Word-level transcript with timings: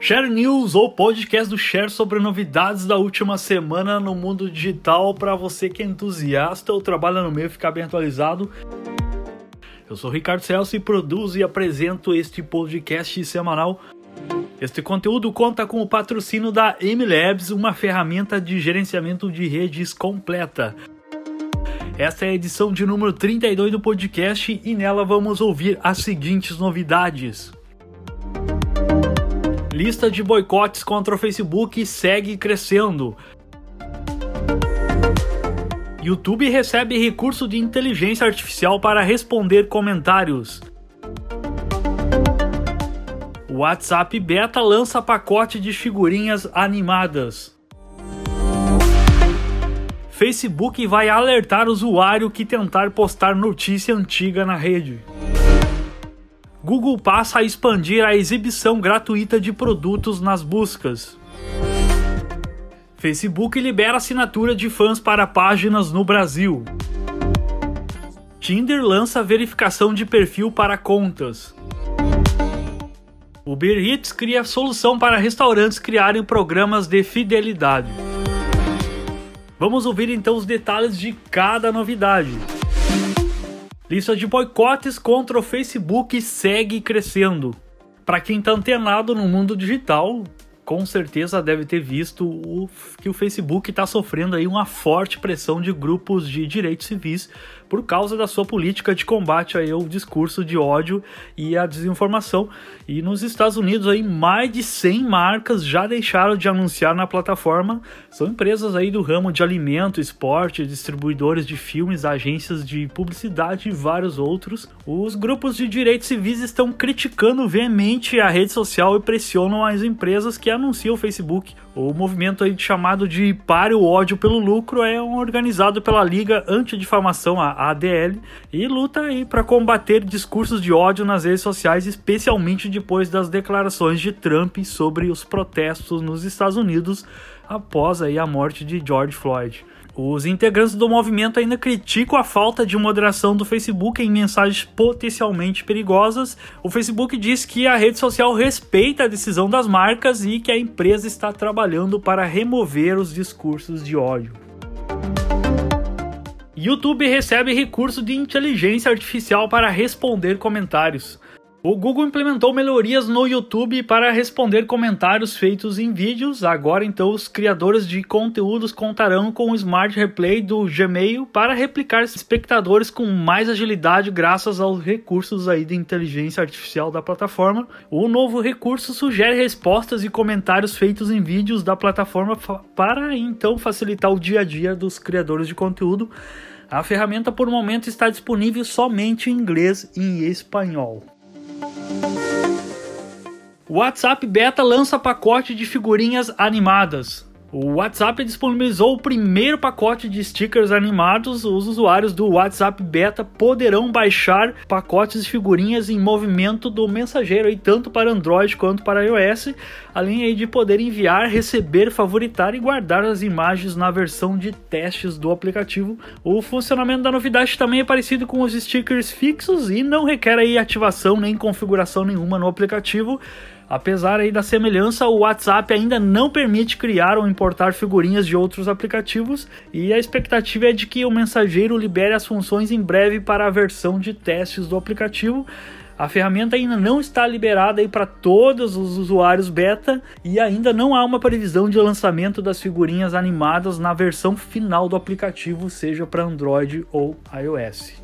Share 0.00 0.30
News, 0.30 0.76
ou 0.76 0.92
podcast 0.92 1.50
do 1.50 1.58
Share 1.58 1.90
sobre 1.90 2.20
novidades 2.20 2.86
da 2.86 2.96
última 2.96 3.36
semana 3.36 3.98
no 3.98 4.14
mundo 4.14 4.48
digital 4.48 5.12
para 5.12 5.34
você 5.34 5.68
que 5.68 5.82
é 5.82 5.86
entusiasta 5.86 6.72
ou 6.72 6.80
trabalha 6.80 7.20
no 7.20 7.32
meio 7.32 7.50
ficar 7.50 7.72
bem 7.72 7.82
atualizado. 7.82 8.48
Eu 9.90 9.96
sou 9.96 10.08
Ricardo 10.08 10.40
Celso 10.42 10.76
e 10.76 10.80
produzo 10.80 11.38
e 11.38 11.42
apresento 11.42 12.14
este 12.14 12.42
podcast 12.44 13.24
semanal. 13.24 13.80
Este 14.60 14.80
conteúdo 14.80 15.32
conta 15.32 15.66
com 15.66 15.82
o 15.82 15.88
patrocínio 15.88 16.52
da 16.52 16.76
MLabs, 16.80 17.50
uma 17.50 17.74
ferramenta 17.74 18.40
de 18.40 18.60
gerenciamento 18.60 19.30
de 19.30 19.48
redes 19.48 19.92
completa. 19.92 20.76
Esta 21.98 22.24
é 22.24 22.30
a 22.30 22.34
edição 22.34 22.72
de 22.72 22.86
número 22.86 23.12
32 23.12 23.72
do 23.72 23.80
podcast 23.80 24.60
e 24.64 24.74
nela 24.76 25.04
vamos 25.04 25.40
ouvir 25.40 25.76
as 25.82 25.98
seguintes 25.98 26.56
novidades. 26.56 27.57
Lista 29.78 30.10
de 30.10 30.24
boicotes 30.24 30.82
contra 30.82 31.14
o 31.14 31.18
Facebook 31.18 31.86
segue 31.86 32.36
crescendo. 32.36 33.16
YouTube 36.02 36.50
recebe 36.50 36.98
recurso 36.98 37.46
de 37.46 37.58
inteligência 37.58 38.26
artificial 38.26 38.80
para 38.80 39.02
responder 39.02 39.68
comentários. 39.68 40.60
WhatsApp 43.48 44.18
Beta 44.18 44.60
lança 44.60 45.00
pacote 45.00 45.60
de 45.60 45.72
figurinhas 45.72 46.48
animadas. 46.52 47.56
Facebook 50.10 50.84
vai 50.88 51.08
alertar 51.08 51.68
usuário 51.68 52.32
que 52.32 52.44
tentar 52.44 52.90
postar 52.90 53.36
notícia 53.36 53.94
antiga 53.94 54.44
na 54.44 54.56
rede. 54.56 54.98
Google 56.62 56.98
passa 56.98 57.38
a 57.38 57.42
expandir 57.42 58.04
a 58.04 58.16
exibição 58.16 58.80
gratuita 58.80 59.40
de 59.40 59.52
produtos 59.52 60.20
nas 60.20 60.42
buscas. 60.42 61.16
Facebook 62.96 63.60
libera 63.60 63.98
assinatura 63.98 64.56
de 64.56 64.68
fãs 64.68 64.98
para 64.98 65.24
páginas 65.24 65.92
no 65.92 66.04
Brasil. 66.04 66.64
Tinder 68.40 68.82
lança 68.82 69.22
verificação 69.22 69.94
de 69.94 70.04
perfil 70.04 70.50
para 70.50 70.76
contas. 70.76 71.54
Uber 73.46 73.78
Eats 73.78 74.12
cria 74.12 74.42
solução 74.42 74.98
para 74.98 75.16
restaurantes 75.16 75.78
criarem 75.78 76.24
programas 76.24 76.88
de 76.88 77.04
fidelidade. 77.04 77.90
Vamos 79.60 79.86
ouvir 79.86 80.10
então 80.10 80.36
os 80.36 80.44
detalhes 80.44 80.98
de 80.98 81.12
cada 81.30 81.70
novidade. 81.70 82.36
Lista 83.90 84.14
de 84.14 84.26
boicotes 84.26 84.98
contra 84.98 85.38
o 85.38 85.42
Facebook 85.42 86.20
segue 86.20 86.78
crescendo. 86.82 87.56
Para 88.04 88.20
quem 88.20 88.38
está 88.38 88.52
antenado 88.52 89.14
no 89.14 89.26
mundo 89.26 89.56
digital, 89.56 90.24
com 90.68 90.84
certeza 90.84 91.42
deve 91.42 91.64
ter 91.64 91.80
visto 91.80 92.28
o, 92.28 92.68
que 93.00 93.08
o 93.08 93.14
Facebook 93.14 93.70
está 93.70 93.86
sofrendo 93.86 94.36
aí 94.36 94.46
uma 94.46 94.66
forte 94.66 95.18
pressão 95.18 95.62
de 95.62 95.72
grupos 95.72 96.28
de 96.28 96.46
direitos 96.46 96.86
civis 96.86 97.30
por 97.68 97.84
causa 97.84 98.16
da 98.16 98.26
sua 98.26 98.44
política 98.44 98.94
de 98.94 99.04
combate 99.04 99.58
aí 99.58 99.70
ao 99.70 99.82
discurso 99.82 100.44
de 100.44 100.56
ódio 100.56 101.02
e 101.36 101.56
à 101.56 101.66
desinformação. 101.66 102.48
E 102.86 103.02
nos 103.02 103.22
Estados 103.22 103.56
Unidos 103.56 103.86
aí 103.86 104.02
mais 104.02 104.50
de 104.50 104.62
100 104.62 105.04
marcas 105.04 105.64
já 105.64 105.86
deixaram 105.86 106.36
de 106.36 106.48
anunciar 106.48 106.94
na 106.94 107.06
plataforma. 107.06 107.80
São 108.10 108.26
empresas 108.26 108.74
aí 108.74 108.90
do 108.90 109.02
ramo 109.02 109.32
de 109.32 109.42
alimento, 109.42 110.00
esporte, 110.00 110.66
distribuidores 110.66 111.46
de 111.46 111.56
filmes, 111.56 112.04
agências 112.04 112.66
de 112.66 112.88
publicidade 112.88 113.68
e 113.68 113.72
vários 113.72 114.18
outros. 114.18 114.68
Os 114.86 115.14
grupos 115.14 115.56
de 115.56 115.68
direitos 115.68 116.08
civis 116.08 116.40
estão 116.40 116.72
criticando 116.72 117.46
veemente 117.48 118.18
a 118.20 118.28
rede 118.28 118.52
social 118.52 118.96
e 118.96 119.00
pressionam 119.00 119.64
as 119.64 119.82
empresas 119.82 120.38
que 120.38 120.50
anunciam 120.58 120.94
o 120.94 120.98
Facebook. 120.98 121.54
O 121.74 121.94
movimento 121.94 122.44
aí 122.44 122.54
chamado 122.58 123.08
de 123.08 123.32
Pare 123.32 123.74
o 123.74 123.84
ódio 123.84 124.16
pelo 124.16 124.38
lucro 124.38 124.82
é 124.82 125.00
um 125.00 125.16
organizado 125.16 125.80
pela 125.80 126.04
Liga 126.04 126.44
Antidifamação, 126.46 127.40
a 127.40 127.70
ADL, 127.70 128.20
e 128.52 128.68
luta 128.68 129.00
aí 129.00 129.24
para 129.24 129.42
combater 129.42 130.04
discursos 130.04 130.60
de 130.60 130.72
ódio 130.72 131.04
nas 131.04 131.24
redes 131.24 131.40
sociais, 131.40 131.86
especialmente 131.86 132.68
depois 132.68 133.08
das 133.08 133.28
declarações 133.28 134.00
de 134.00 134.12
Trump 134.12 134.58
sobre 134.64 135.10
os 135.10 135.24
protestos 135.24 136.02
nos 136.02 136.24
Estados 136.24 136.56
Unidos 136.56 137.06
após 137.48 138.02
aí 138.02 138.18
a 138.18 138.26
morte 138.26 138.64
de 138.64 138.82
George 138.84 139.16
Floyd. 139.16 139.64
Os 140.00 140.24
integrantes 140.24 140.76
do 140.76 140.88
movimento 140.88 141.40
ainda 141.40 141.58
criticam 141.58 142.16
a 142.16 142.22
falta 142.22 142.64
de 142.64 142.76
moderação 142.76 143.36
do 143.36 143.44
Facebook 143.44 144.00
em 144.00 144.08
mensagens 144.08 144.62
potencialmente 144.62 145.64
perigosas. 145.64 146.38
O 146.62 146.70
Facebook 146.70 147.16
diz 147.16 147.44
que 147.44 147.66
a 147.66 147.76
rede 147.76 147.98
social 147.98 148.32
respeita 148.32 149.02
a 149.02 149.08
decisão 149.08 149.50
das 149.50 149.66
marcas 149.66 150.24
e 150.24 150.38
que 150.38 150.52
a 150.52 150.56
empresa 150.56 151.08
está 151.08 151.32
trabalhando 151.32 151.98
para 151.98 152.24
remover 152.24 152.96
os 152.96 153.12
discursos 153.12 153.84
de 153.84 153.96
ódio. 153.96 154.34
YouTube 156.56 157.04
recebe 157.08 157.52
recurso 157.52 158.00
de 158.00 158.14
inteligência 158.14 158.92
artificial 158.92 159.48
para 159.48 159.68
responder 159.68 160.38
comentários. 160.38 161.18
O 161.60 161.74
Google 161.74 162.06
implementou 162.06 162.54
melhorias 162.54 163.08
no 163.08 163.26
YouTube 163.26 163.82
para 163.82 164.12
responder 164.12 164.64
comentários 164.64 165.36
feitos 165.36 165.76
em 165.76 165.92
vídeos. 165.92 166.44
Agora, 166.44 166.84
então, 166.84 167.10
os 167.10 167.26
criadores 167.26 167.84
de 167.84 168.04
conteúdos 168.04 168.70
contarão 168.70 169.32
com 169.32 169.50
o 169.50 169.54
Smart 169.56 169.94
Replay 169.96 170.40
do 170.40 170.66
Gmail 170.66 171.26
para 171.26 171.54
replicar 171.54 172.04
espectadores 172.04 172.90
com 172.90 173.06
mais 173.06 173.48
agilidade 173.48 174.08
graças 174.08 174.60
aos 174.60 174.80
recursos 174.80 175.48
aí 175.48 175.64
de 175.64 175.74
inteligência 175.74 176.40
artificial 176.40 176.92
da 176.92 177.02
plataforma. 177.02 177.66
O 177.90 178.06
novo 178.06 178.40
recurso 178.40 178.94
sugere 178.94 179.34
respostas 179.34 180.04
e 180.04 180.08
comentários 180.08 180.76
feitos 180.76 181.10
em 181.10 181.20
vídeos 181.20 181.64
da 181.64 181.74
plataforma 181.74 182.36
para 182.76 183.16
então 183.16 183.58
facilitar 183.58 184.12
o 184.12 184.20
dia 184.20 184.42
a 184.42 184.44
dia 184.44 184.76
dos 184.76 185.00
criadores 185.00 185.48
de 185.48 185.56
conteúdo. 185.56 186.08
A 186.70 186.84
ferramenta 186.84 187.32
por 187.32 187.50
momento 187.50 187.88
está 187.88 188.08
disponível 188.08 188.64
somente 188.64 189.28
em 189.28 189.32
inglês 189.32 189.90
e 189.96 190.00
em 190.00 190.24
espanhol. 190.24 191.17
WhatsApp 193.68 194.26
Beta 194.26 194.62
lança 194.62 194.98
pacote 194.98 195.54
de 195.54 195.66
figurinhas 195.66 196.32
animadas. 196.38 197.27
O 197.50 197.76
WhatsApp 197.76 198.22
disponibilizou 198.24 198.92
o 198.92 198.98
primeiro 198.98 199.56
pacote 199.56 200.06
de 200.06 200.22
stickers 200.22 200.70
animados. 200.70 201.46
Os 201.46 201.66
usuários 201.66 202.12
do 202.12 202.28
WhatsApp 202.28 202.82
Beta 202.82 203.24
poderão 203.24 203.90
baixar 203.90 204.52
pacotes 204.68 205.24
de 205.24 205.30
figurinhas 205.30 205.88
em 205.88 205.98
movimento 205.98 206.68
do 206.68 206.86
mensageiro, 206.86 207.48
aí, 207.48 207.56
tanto 207.56 207.90
para 207.90 208.10
Android 208.10 208.54
quanto 208.54 208.82
para 208.82 209.02
iOS, 209.02 209.54
além 209.94 210.24
aí, 210.24 210.34
de 210.34 210.46
poder 210.46 210.78
enviar, 210.78 211.26
receber, 211.30 211.90
favoritar 211.90 212.54
e 212.54 212.60
guardar 212.60 213.02
as 213.02 213.22
imagens 213.22 213.74
na 213.74 213.90
versão 213.90 214.36
de 214.36 214.52
testes 214.52 215.16
do 215.16 215.30
aplicativo. 215.30 215.98
O 216.22 216.42
funcionamento 216.42 217.02
da 217.02 217.10
novidade 217.10 217.56
também 217.56 217.80
é 217.80 217.84
parecido 217.84 218.26
com 218.26 218.42
os 218.42 218.52
stickers 218.52 219.10
fixos 219.10 219.70
e 219.70 219.82
não 219.82 220.04
requer 220.04 220.38
aí, 220.38 220.58
ativação 220.58 221.18
nem 221.18 221.34
configuração 221.34 222.04
nenhuma 222.04 222.38
no 222.38 222.46
aplicativo. 222.46 223.18
Apesar 223.68 224.18
aí 224.18 224.32
da 224.32 224.42
semelhança, 224.42 225.06
o 225.06 225.18
WhatsApp 225.18 225.74
ainda 225.74 226.00
não 226.00 226.30
permite 226.30 226.78
criar 226.78 227.18
ou 227.18 227.28
importar 227.28 227.74
figurinhas 227.74 228.26
de 228.26 228.34
outros 228.34 228.66
aplicativos 228.66 229.46
e 229.72 229.92
a 229.92 229.98
expectativa 229.98 230.66
é 230.66 230.72
de 230.72 230.86
que 230.86 231.04
o 231.04 231.10
mensageiro 231.10 231.76
libere 231.76 232.14
as 232.14 232.26
funções 232.26 232.70
em 232.70 232.80
breve 232.80 233.20
para 233.20 233.46
a 233.46 233.50
versão 233.50 233.98
de 233.98 234.14
testes 234.14 234.66
do 234.66 234.76
aplicativo. 234.76 235.46
A 235.98 236.08
ferramenta 236.08 236.56
ainda 236.56 236.76
não 236.76 237.00
está 237.00 237.26
liberada 237.26 237.86
para 237.88 238.06
todos 238.06 238.76
os 238.76 238.96
usuários 238.96 239.50
beta 239.50 240.00
e 240.24 240.38
ainda 240.40 240.72
não 240.72 240.94
há 240.94 241.04
uma 241.04 241.20
previsão 241.20 241.68
de 241.68 241.76
lançamento 241.78 242.40
das 242.40 242.62
figurinhas 242.62 243.14
animadas 243.14 243.78
na 243.78 243.92
versão 243.92 244.36
final 244.36 244.88
do 244.88 244.96
aplicativo, 244.96 245.68
seja 245.68 246.06
para 246.06 246.22
Android 246.22 246.86
ou 246.92 247.16
iOS. 247.34 248.00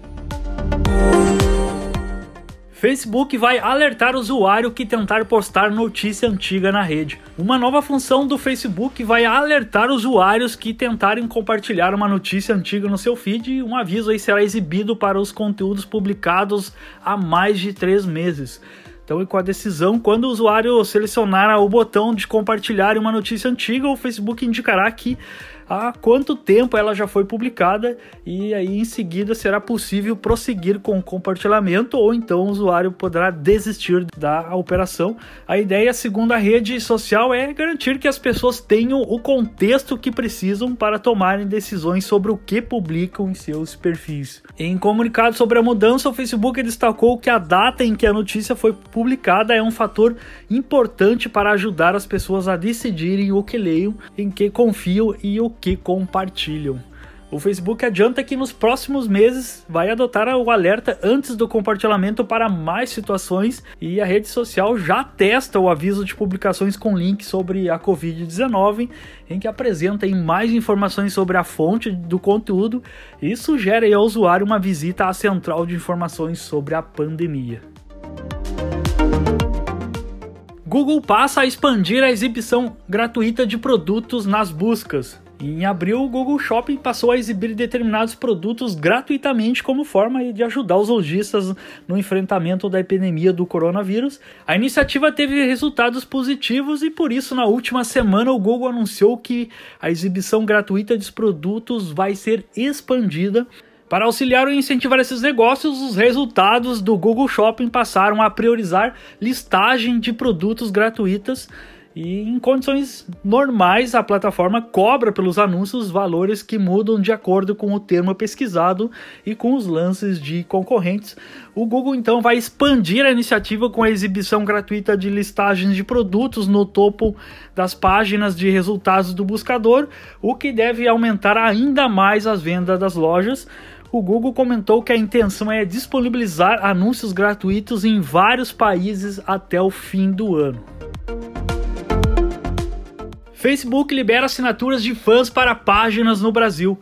Facebook 2.84 3.38
vai 3.38 3.58
alertar 3.58 4.14
o 4.14 4.18
usuário 4.18 4.70
que 4.70 4.84
tentar 4.84 5.24
postar 5.24 5.70
notícia 5.70 6.28
antiga 6.28 6.70
na 6.70 6.82
rede. 6.82 7.18
Uma 7.38 7.56
nova 7.56 7.80
função 7.80 8.26
do 8.26 8.36
Facebook 8.36 9.02
vai 9.02 9.24
alertar 9.24 9.90
usuários 9.90 10.54
que 10.54 10.74
tentarem 10.74 11.26
compartilhar 11.26 11.94
uma 11.94 12.06
notícia 12.06 12.54
antiga 12.54 12.86
no 12.86 12.98
seu 12.98 13.16
feed 13.16 13.54
e 13.54 13.62
um 13.62 13.74
aviso 13.74 14.10
aí 14.10 14.18
será 14.18 14.42
exibido 14.42 14.94
para 14.94 15.18
os 15.18 15.32
conteúdos 15.32 15.86
publicados 15.86 16.74
há 17.02 17.16
mais 17.16 17.58
de 17.58 17.72
três 17.72 18.04
meses. 18.04 18.60
Então, 19.04 19.20
e 19.20 19.26
com 19.26 19.36
a 19.36 19.42
decisão, 19.42 19.98
quando 19.98 20.24
o 20.24 20.28
usuário 20.28 20.82
selecionar 20.84 21.58
o 21.60 21.68
botão 21.68 22.14
de 22.14 22.26
compartilhar 22.26 22.96
uma 22.96 23.12
notícia 23.12 23.50
antiga, 23.50 23.86
o 23.88 23.96
Facebook 23.96 24.46
indicará 24.46 24.90
que 24.90 25.18
há 25.68 25.92
quanto 25.92 26.36
tempo 26.36 26.76
ela 26.76 26.94
já 26.94 27.06
foi 27.06 27.24
publicada 27.24 27.96
e 28.24 28.52
aí 28.54 28.78
em 28.78 28.84
seguida 28.84 29.34
será 29.34 29.60
possível 29.60 30.16
prosseguir 30.16 30.78
com 30.78 30.98
o 30.98 31.02
compartilhamento 31.02 31.96
ou 31.96 32.12
então 32.14 32.40
o 32.40 32.50
usuário 32.50 32.92
poderá 32.92 33.30
desistir 33.30 34.06
da 34.16 34.54
operação. 34.54 35.16
A 35.46 35.58
ideia, 35.58 35.92
segundo 35.92 36.32
a 36.32 36.36
rede 36.36 36.80
social, 36.80 37.32
é 37.32 37.52
garantir 37.52 37.98
que 37.98 38.08
as 38.08 38.18
pessoas 38.18 38.60
tenham 38.60 39.00
o 39.00 39.18
contexto 39.18 39.98
que 39.98 40.10
precisam 40.10 40.74
para 40.74 40.98
tomarem 40.98 41.46
decisões 41.46 42.04
sobre 42.04 42.30
o 42.30 42.36
que 42.36 42.60
publicam 42.60 43.30
em 43.30 43.34
seus 43.34 43.74
perfis. 43.74 44.42
Em 44.58 44.76
comunicado 44.76 45.36
sobre 45.36 45.58
a 45.58 45.62
mudança, 45.62 46.08
o 46.08 46.14
Facebook 46.14 46.62
destacou 46.62 47.18
que 47.18 47.30
a 47.30 47.38
data 47.38 47.84
em 47.84 47.94
que 47.94 48.06
a 48.06 48.12
notícia 48.12 48.54
foi 48.54 48.72
publicada 48.94 49.52
é 49.52 49.60
um 49.60 49.72
fator 49.72 50.16
importante 50.48 51.28
para 51.28 51.50
ajudar 51.50 51.96
as 51.96 52.06
pessoas 52.06 52.46
a 52.46 52.56
decidirem 52.56 53.32
o 53.32 53.42
que 53.42 53.58
leiam, 53.58 53.92
em 54.16 54.30
que 54.30 54.48
confiam 54.48 55.16
e 55.20 55.40
o 55.40 55.50
que 55.50 55.76
compartilham. 55.76 56.78
O 57.28 57.40
Facebook 57.40 57.84
adianta 57.84 58.22
que 58.22 58.36
nos 58.36 58.52
próximos 58.52 59.08
meses 59.08 59.66
vai 59.68 59.90
adotar 59.90 60.28
o 60.28 60.48
alerta 60.48 60.96
antes 61.02 61.34
do 61.34 61.48
compartilhamento 61.48 62.24
para 62.24 62.48
mais 62.48 62.90
situações 62.90 63.64
e 63.80 64.00
a 64.00 64.04
rede 64.04 64.28
social 64.28 64.78
já 64.78 65.02
testa 65.02 65.58
o 65.58 65.68
aviso 65.68 66.04
de 66.04 66.14
publicações 66.14 66.76
com 66.76 66.96
link 66.96 67.24
sobre 67.24 67.68
a 67.68 67.76
Covid-19, 67.76 68.88
em 69.28 69.40
que 69.40 69.48
apresenta 69.48 70.06
mais 70.06 70.52
informações 70.52 71.12
sobre 71.12 71.36
a 71.36 71.42
fonte 71.42 71.90
do 71.90 72.20
conteúdo 72.20 72.80
e 73.20 73.36
sugere 73.36 73.92
ao 73.92 74.04
usuário 74.04 74.46
uma 74.46 74.60
visita 74.60 75.06
à 75.06 75.12
central 75.12 75.66
de 75.66 75.74
informações 75.74 76.38
sobre 76.38 76.76
a 76.76 76.82
pandemia. 76.82 77.73
Google 80.74 81.00
passa 81.00 81.42
a 81.42 81.46
expandir 81.46 82.02
a 82.02 82.10
exibição 82.10 82.76
gratuita 82.88 83.46
de 83.46 83.56
produtos 83.56 84.26
nas 84.26 84.50
buscas. 84.50 85.22
Em 85.38 85.64
abril, 85.64 86.02
o 86.02 86.08
Google 86.08 86.36
Shopping 86.36 86.78
passou 86.78 87.12
a 87.12 87.16
exibir 87.16 87.54
determinados 87.54 88.16
produtos 88.16 88.74
gratuitamente 88.74 89.62
como 89.62 89.84
forma 89.84 90.32
de 90.32 90.42
ajudar 90.42 90.76
os 90.76 90.88
lojistas 90.88 91.54
no 91.86 91.96
enfrentamento 91.96 92.68
da 92.68 92.80
epidemia 92.80 93.32
do 93.32 93.46
coronavírus. 93.46 94.18
A 94.44 94.56
iniciativa 94.56 95.12
teve 95.12 95.46
resultados 95.46 96.04
positivos 96.04 96.82
e 96.82 96.90
por 96.90 97.12
isso 97.12 97.36
na 97.36 97.44
última 97.44 97.84
semana 97.84 98.32
o 98.32 98.40
Google 98.40 98.66
anunciou 98.66 99.16
que 99.16 99.50
a 99.80 99.92
exibição 99.92 100.44
gratuita 100.44 100.96
dos 100.96 101.08
produtos 101.08 101.92
vai 101.92 102.16
ser 102.16 102.46
expandida. 102.56 103.46
Para 103.88 104.06
auxiliar 104.06 104.48
e 104.48 104.56
incentivar 104.56 104.98
esses 104.98 105.20
negócios, 105.20 105.80
os 105.80 105.94
resultados 105.94 106.80
do 106.80 106.96
Google 106.96 107.28
Shopping 107.28 107.68
passaram 107.68 108.22
a 108.22 108.30
priorizar 108.30 108.94
listagem 109.20 110.00
de 110.00 110.12
produtos 110.12 110.70
gratuitas 110.70 111.48
e 111.96 112.22
em 112.22 112.40
condições 112.40 113.06
normais, 113.22 113.94
a 113.94 114.02
plataforma 114.02 114.60
cobra 114.60 115.12
pelos 115.12 115.38
anúncios 115.38 115.92
valores 115.92 116.42
que 116.42 116.58
mudam 116.58 117.00
de 117.00 117.12
acordo 117.12 117.54
com 117.54 117.72
o 117.72 117.78
termo 117.78 118.12
pesquisado 118.16 118.90
e 119.24 119.32
com 119.32 119.54
os 119.54 119.64
lances 119.64 120.20
de 120.20 120.42
concorrentes. 120.42 121.16
O 121.54 121.64
Google 121.64 121.94
então 121.94 122.20
vai 122.20 122.36
expandir 122.36 123.06
a 123.06 123.12
iniciativa 123.12 123.70
com 123.70 123.84
a 123.84 123.90
exibição 123.90 124.44
gratuita 124.44 124.96
de 124.96 125.08
listagens 125.08 125.76
de 125.76 125.84
produtos 125.84 126.48
no 126.48 126.66
topo 126.66 127.14
das 127.54 127.74
páginas 127.74 128.34
de 128.34 128.50
resultados 128.50 129.14
do 129.14 129.24
buscador, 129.24 129.86
o 130.20 130.34
que 130.34 130.50
deve 130.50 130.88
aumentar 130.88 131.38
ainda 131.38 131.88
mais 131.88 132.26
as 132.26 132.42
vendas 132.42 132.76
das 132.76 132.96
lojas 132.96 133.46
o 133.96 134.02
Google 134.02 134.32
comentou 134.32 134.82
que 134.82 134.92
a 134.92 134.96
intenção 134.96 135.52
é 135.52 135.64
disponibilizar 135.64 136.66
anúncios 136.66 137.12
gratuitos 137.12 137.84
em 137.84 138.00
vários 138.00 138.50
países 138.50 139.20
até 139.24 139.62
o 139.62 139.70
fim 139.70 140.10
do 140.10 140.34
ano. 140.34 140.64
Facebook 143.32 143.94
libera 143.94 144.26
assinaturas 144.26 144.82
de 144.82 144.96
fãs 144.96 145.30
para 145.30 145.54
páginas 145.54 146.20
no 146.20 146.32
Brasil. 146.32 146.76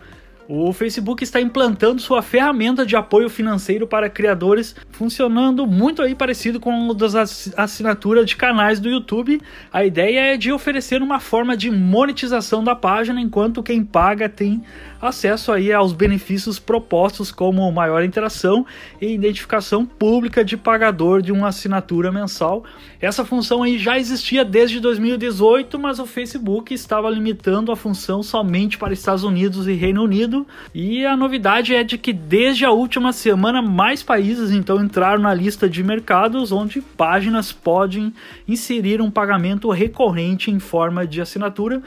O 0.48 0.72
Facebook 0.72 1.22
está 1.22 1.40
implantando 1.40 2.00
sua 2.00 2.20
ferramenta 2.20 2.84
de 2.84 2.96
apoio 2.96 3.28
financeiro 3.28 3.86
para 3.86 4.10
criadores, 4.10 4.74
funcionando 4.90 5.66
muito 5.66 6.02
aí 6.02 6.14
parecido 6.14 6.58
com 6.58 6.88
o 6.88 6.94
das 6.94 7.52
assinaturas 7.56 8.26
de 8.26 8.36
canais 8.36 8.80
do 8.80 8.88
YouTube. 8.88 9.40
A 9.72 9.84
ideia 9.84 10.34
é 10.34 10.36
de 10.36 10.50
oferecer 10.50 11.00
uma 11.00 11.20
forma 11.20 11.56
de 11.56 11.70
monetização 11.70 12.64
da 12.64 12.74
página, 12.74 13.20
enquanto 13.20 13.62
quem 13.62 13.84
paga 13.84 14.28
tem 14.28 14.62
acesso 15.02 15.50
aí 15.50 15.72
aos 15.72 15.92
benefícios 15.92 16.60
propostos 16.60 17.32
como 17.32 17.70
maior 17.72 18.04
interação 18.04 18.64
e 19.00 19.12
identificação 19.12 19.84
pública 19.84 20.44
de 20.44 20.56
pagador 20.56 21.20
de 21.20 21.32
uma 21.32 21.48
assinatura 21.48 22.12
mensal. 22.12 22.62
Essa 23.00 23.24
função 23.24 23.64
aí 23.64 23.78
já 23.78 23.98
existia 23.98 24.44
desde 24.44 24.78
2018, 24.78 25.76
mas 25.76 25.98
o 25.98 26.06
Facebook 26.06 26.72
estava 26.72 27.10
limitando 27.10 27.72
a 27.72 27.76
função 27.76 28.22
somente 28.22 28.78
para 28.78 28.92
Estados 28.92 29.24
Unidos 29.24 29.66
e 29.66 29.72
Reino 29.72 30.04
Unido. 30.04 30.46
E 30.72 31.04
a 31.04 31.16
novidade 31.16 31.74
é 31.74 31.82
de 31.82 31.98
que 31.98 32.12
desde 32.12 32.64
a 32.64 32.70
última 32.70 33.12
semana 33.12 33.60
mais 33.60 34.04
países 34.04 34.52
então 34.52 34.82
entraram 34.82 35.20
na 35.20 35.34
lista 35.34 35.68
de 35.68 35.82
mercados 35.82 36.52
onde 36.52 36.80
páginas 36.80 37.50
podem 37.50 38.14
inserir 38.46 39.00
um 39.00 39.10
pagamento 39.10 39.68
recorrente 39.70 40.50
em 40.50 40.60
forma 40.60 41.04
de 41.04 41.20
assinatura 41.20 41.82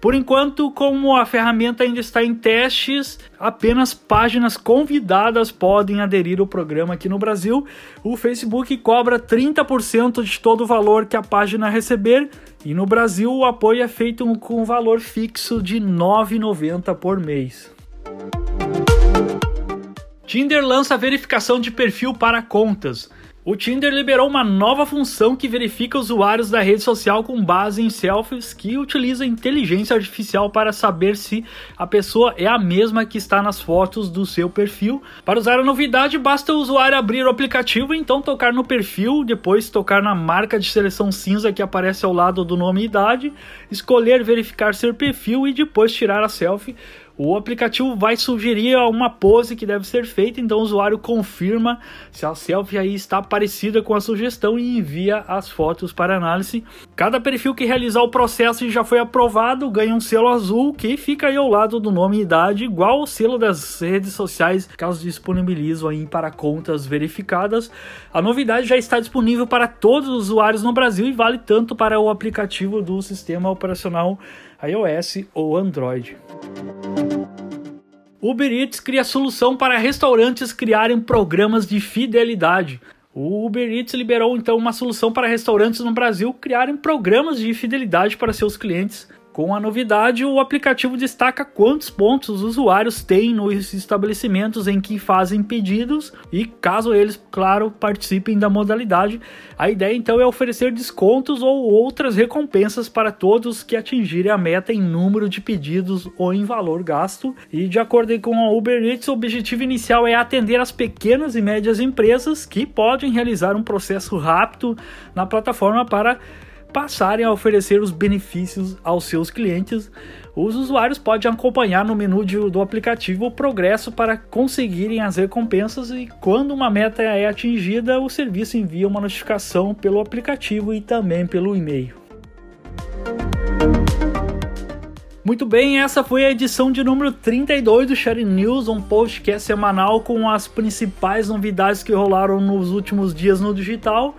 por 0.00 0.14
enquanto, 0.14 0.70
como 0.70 1.16
a 1.16 1.26
ferramenta 1.26 1.82
ainda 1.82 1.98
está 1.98 2.22
em 2.22 2.32
testes, 2.32 3.18
apenas 3.38 3.92
páginas 3.92 4.56
convidadas 4.56 5.50
podem 5.50 6.00
aderir 6.00 6.38
ao 6.38 6.46
programa 6.46 6.94
aqui 6.94 7.08
no 7.08 7.18
Brasil. 7.18 7.66
O 8.04 8.16
Facebook 8.16 8.76
cobra 8.78 9.18
30% 9.18 10.22
de 10.22 10.38
todo 10.38 10.62
o 10.62 10.66
valor 10.66 11.06
que 11.06 11.16
a 11.16 11.22
página 11.22 11.68
receber 11.68 12.30
e 12.64 12.74
no 12.74 12.86
Brasil 12.86 13.32
o 13.32 13.44
apoio 13.44 13.82
é 13.82 13.88
feito 13.88 14.24
com 14.38 14.62
um 14.62 14.64
valor 14.64 15.00
fixo 15.00 15.60
de 15.60 15.78
R$ 15.78 15.86
9,90 15.86 16.94
por 16.94 17.18
mês. 17.18 17.72
Tinder 20.26 20.64
lança 20.64 20.96
verificação 20.96 21.58
de 21.58 21.70
perfil 21.70 22.12
para 22.12 22.42
contas. 22.42 23.10
O 23.50 23.56
Tinder 23.56 23.90
liberou 23.90 24.28
uma 24.28 24.44
nova 24.44 24.84
função 24.84 25.34
que 25.34 25.48
verifica 25.48 25.98
usuários 25.98 26.50
da 26.50 26.60
rede 26.60 26.82
social 26.82 27.24
com 27.24 27.42
base 27.42 27.80
em 27.80 27.88
selfies 27.88 28.52
que 28.52 28.76
utiliza 28.76 29.24
inteligência 29.24 29.96
artificial 29.96 30.50
para 30.50 30.70
saber 30.70 31.16
se 31.16 31.42
a 31.74 31.86
pessoa 31.86 32.34
é 32.36 32.46
a 32.46 32.58
mesma 32.58 33.06
que 33.06 33.16
está 33.16 33.40
nas 33.40 33.58
fotos 33.58 34.10
do 34.10 34.26
seu 34.26 34.50
perfil. 34.50 35.02
Para 35.24 35.38
usar 35.38 35.58
a 35.58 35.64
novidade, 35.64 36.18
basta 36.18 36.52
o 36.52 36.58
usuário 36.58 36.98
abrir 36.98 37.24
o 37.24 37.30
aplicativo, 37.30 37.94
então 37.94 38.20
tocar 38.20 38.52
no 38.52 38.62
perfil, 38.62 39.24
depois 39.24 39.70
tocar 39.70 40.02
na 40.02 40.14
marca 40.14 40.58
de 40.58 40.70
seleção 40.70 41.10
cinza 41.10 41.50
que 41.50 41.62
aparece 41.62 42.04
ao 42.04 42.12
lado 42.12 42.44
do 42.44 42.54
nome 42.54 42.82
e 42.82 42.84
idade, 42.84 43.32
escolher 43.70 44.22
verificar 44.22 44.74
seu 44.74 44.92
perfil 44.92 45.48
e 45.48 45.54
depois 45.54 45.90
tirar 45.90 46.22
a 46.22 46.28
selfie 46.28 46.76
o 47.18 47.36
aplicativo 47.36 47.96
vai 47.96 48.16
sugerir 48.16 48.76
uma 48.76 49.10
pose 49.10 49.56
que 49.56 49.66
deve 49.66 49.84
ser 49.84 50.06
feita, 50.06 50.40
então 50.40 50.58
o 50.58 50.62
usuário 50.62 50.96
confirma 50.96 51.80
se 52.12 52.24
a 52.24 52.32
selfie 52.32 52.78
aí 52.78 52.94
está 52.94 53.20
parecida 53.20 53.82
com 53.82 53.92
a 53.92 54.00
sugestão 54.00 54.56
e 54.56 54.78
envia 54.78 55.24
as 55.26 55.50
fotos 55.50 55.92
para 55.92 56.16
análise. 56.16 56.62
Cada 56.94 57.20
perfil 57.20 57.56
que 57.56 57.64
realizar 57.64 58.02
o 58.02 58.08
processo 58.08 58.64
e 58.64 58.70
já 58.70 58.84
foi 58.84 59.00
aprovado 59.00 59.68
ganha 59.68 59.92
um 59.92 59.98
selo 59.98 60.28
azul 60.28 60.72
que 60.72 60.96
fica 60.96 61.26
aí 61.26 61.36
ao 61.36 61.48
lado 61.48 61.80
do 61.80 61.90
nome 61.90 62.18
e 62.18 62.22
idade, 62.22 62.64
igual 62.64 63.02
o 63.02 63.06
selo 63.06 63.36
das 63.36 63.80
redes 63.80 64.12
sociais 64.12 64.68
que 64.68 64.84
elas 64.84 65.00
disponibilizam 65.00 65.88
aí 65.88 66.06
para 66.06 66.30
contas 66.30 66.86
verificadas. 66.86 67.68
A 68.14 68.22
novidade 68.22 68.68
já 68.68 68.76
está 68.76 69.00
disponível 69.00 69.44
para 69.44 69.66
todos 69.66 70.08
os 70.08 70.28
usuários 70.28 70.62
no 70.62 70.72
Brasil 70.72 71.08
e 71.08 71.12
vale 71.12 71.38
tanto 71.38 71.74
para 71.74 71.98
o 71.98 72.08
aplicativo 72.08 72.80
do 72.80 73.02
sistema 73.02 73.50
operacional 73.50 74.20
iOS 74.62 75.24
ou 75.34 75.56
Android. 75.56 76.16
Uber 78.20 78.52
Eats 78.52 78.80
cria 78.80 79.04
solução 79.04 79.56
para 79.56 79.78
restaurantes 79.78 80.52
criarem 80.52 81.00
programas 81.00 81.64
de 81.64 81.80
fidelidade. 81.80 82.80
O 83.14 83.46
Uber 83.46 83.70
Eats 83.70 83.94
liberou 83.94 84.36
então 84.36 84.56
uma 84.56 84.72
solução 84.72 85.12
para 85.12 85.28
restaurantes 85.28 85.80
no 85.80 85.92
Brasil 85.92 86.34
criarem 86.34 86.76
programas 86.76 87.38
de 87.38 87.54
fidelidade 87.54 88.16
para 88.16 88.32
seus 88.32 88.56
clientes 88.56 89.08
com 89.38 89.54
a 89.54 89.60
novidade, 89.60 90.24
o 90.24 90.40
aplicativo 90.40 90.96
destaca 90.96 91.44
quantos 91.44 91.88
pontos 91.88 92.28
os 92.28 92.42
usuários 92.42 93.04
têm 93.04 93.32
nos 93.32 93.72
estabelecimentos 93.72 94.66
em 94.66 94.80
que 94.80 94.98
fazem 94.98 95.44
pedidos 95.44 96.12
e, 96.32 96.44
caso 96.44 96.92
eles, 96.92 97.24
claro, 97.30 97.70
participem 97.70 98.36
da 98.36 98.50
modalidade. 98.50 99.20
A 99.56 99.70
ideia 99.70 99.94
então 99.94 100.20
é 100.20 100.26
oferecer 100.26 100.72
descontos 100.72 101.40
ou 101.40 101.70
outras 101.70 102.16
recompensas 102.16 102.88
para 102.88 103.12
todos 103.12 103.62
que 103.62 103.76
atingirem 103.76 104.32
a 104.32 104.36
meta 104.36 104.72
em 104.72 104.82
número 104.82 105.28
de 105.28 105.40
pedidos 105.40 106.08
ou 106.18 106.34
em 106.34 106.44
valor 106.44 106.82
gasto. 106.82 107.32
E, 107.52 107.68
de 107.68 107.78
acordo 107.78 108.18
com 108.18 108.34
a 108.34 108.50
Uber 108.50 108.82
Eats, 108.82 109.06
o 109.06 109.12
objetivo 109.12 109.62
inicial 109.62 110.04
é 110.04 110.16
atender 110.16 110.58
as 110.58 110.72
pequenas 110.72 111.36
e 111.36 111.40
médias 111.40 111.78
empresas 111.78 112.44
que 112.44 112.66
podem 112.66 113.12
realizar 113.12 113.54
um 113.54 113.62
processo 113.62 114.18
rápido 114.18 114.76
na 115.14 115.24
plataforma 115.24 115.84
para 115.84 116.18
passarem 116.72 117.24
a 117.24 117.32
oferecer 117.32 117.80
os 117.80 117.90
benefícios 117.90 118.76
aos 118.84 119.04
seus 119.04 119.30
clientes, 119.30 119.90
os 120.36 120.54
usuários 120.54 120.98
podem 120.98 121.30
acompanhar 121.30 121.84
no 121.84 121.96
menu 121.96 122.24
do 122.50 122.60
aplicativo 122.60 123.26
o 123.26 123.30
progresso 123.30 123.90
para 123.90 124.16
conseguirem 124.16 125.00
as 125.00 125.16
recompensas 125.16 125.90
e 125.90 126.08
quando 126.20 126.52
uma 126.52 126.70
meta 126.70 127.02
é 127.02 127.26
atingida, 127.26 127.98
o 127.98 128.08
serviço 128.08 128.56
envia 128.56 128.86
uma 128.86 129.00
notificação 129.00 129.74
pelo 129.74 130.00
aplicativo 130.00 130.72
e 130.72 130.80
também 130.80 131.26
pelo 131.26 131.56
e-mail. 131.56 131.94
Muito 135.28 135.44
bem, 135.44 135.78
essa 135.80 136.02
foi 136.02 136.24
a 136.24 136.30
edição 136.30 136.72
de 136.72 136.82
número 136.82 137.12
32 137.12 137.88
do 137.88 137.94
Share 137.94 138.24
News, 138.24 138.66
um 138.66 138.80
podcast 138.80 139.46
semanal 139.46 140.00
com 140.00 140.30
as 140.30 140.48
principais 140.48 141.28
novidades 141.28 141.82
que 141.82 141.92
rolaram 141.92 142.40
nos 142.40 142.70
últimos 142.70 143.14
dias 143.14 143.38
no 143.38 143.52
digital. 143.52 144.16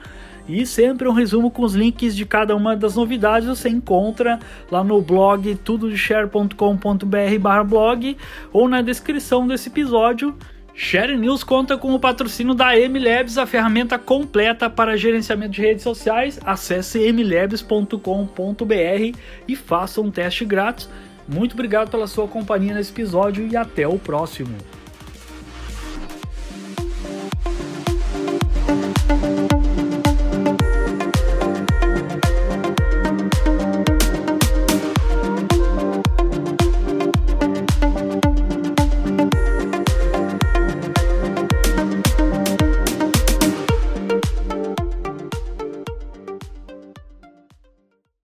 E 0.49 0.65
sempre 0.65 1.07
um 1.07 1.13
resumo 1.13 1.49
com 1.51 1.61
os 1.61 1.75
links 1.75 2.15
de 2.15 2.25
cada 2.25 2.55
uma 2.55 2.75
das 2.75 2.95
novidades 2.95 3.47
você 3.47 3.69
encontra 3.69 4.39
lá 4.71 4.83
no 4.83 4.99
blog 4.99 5.53
tudodeshare.com.br/blog 5.57 8.17
ou 8.51 8.67
na 8.67 8.81
descrição 8.81 9.47
desse 9.47 9.69
episódio. 9.69 10.35
Share 10.73 11.15
News 11.15 11.43
conta 11.43 11.77
com 11.77 11.93
o 11.93 11.99
patrocínio 11.99 12.55
da 12.55 12.75
MLabs, 12.75 13.37
a 13.37 13.45
ferramenta 13.45 13.99
completa 13.99 14.67
para 14.69 14.97
gerenciamento 14.97 15.51
de 15.51 15.61
redes 15.61 15.83
sociais. 15.83 16.39
Acesse 16.43 16.97
mlabs.com.br 17.11 17.99
e 19.47 19.55
faça 19.55 20.01
um 20.01 20.09
teste 20.09 20.43
grátis. 20.45 20.89
Muito 21.27 21.53
obrigado 21.53 21.91
pela 21.91 22.07
sua 22.07 22.27
companhia 22.27 22.73
nesse 22.73 22.91
episódio 22.91 23.47
e 23.47 23.55
até 23.55 23.87
o 23.87 23.99
próximo. 23.99 24.57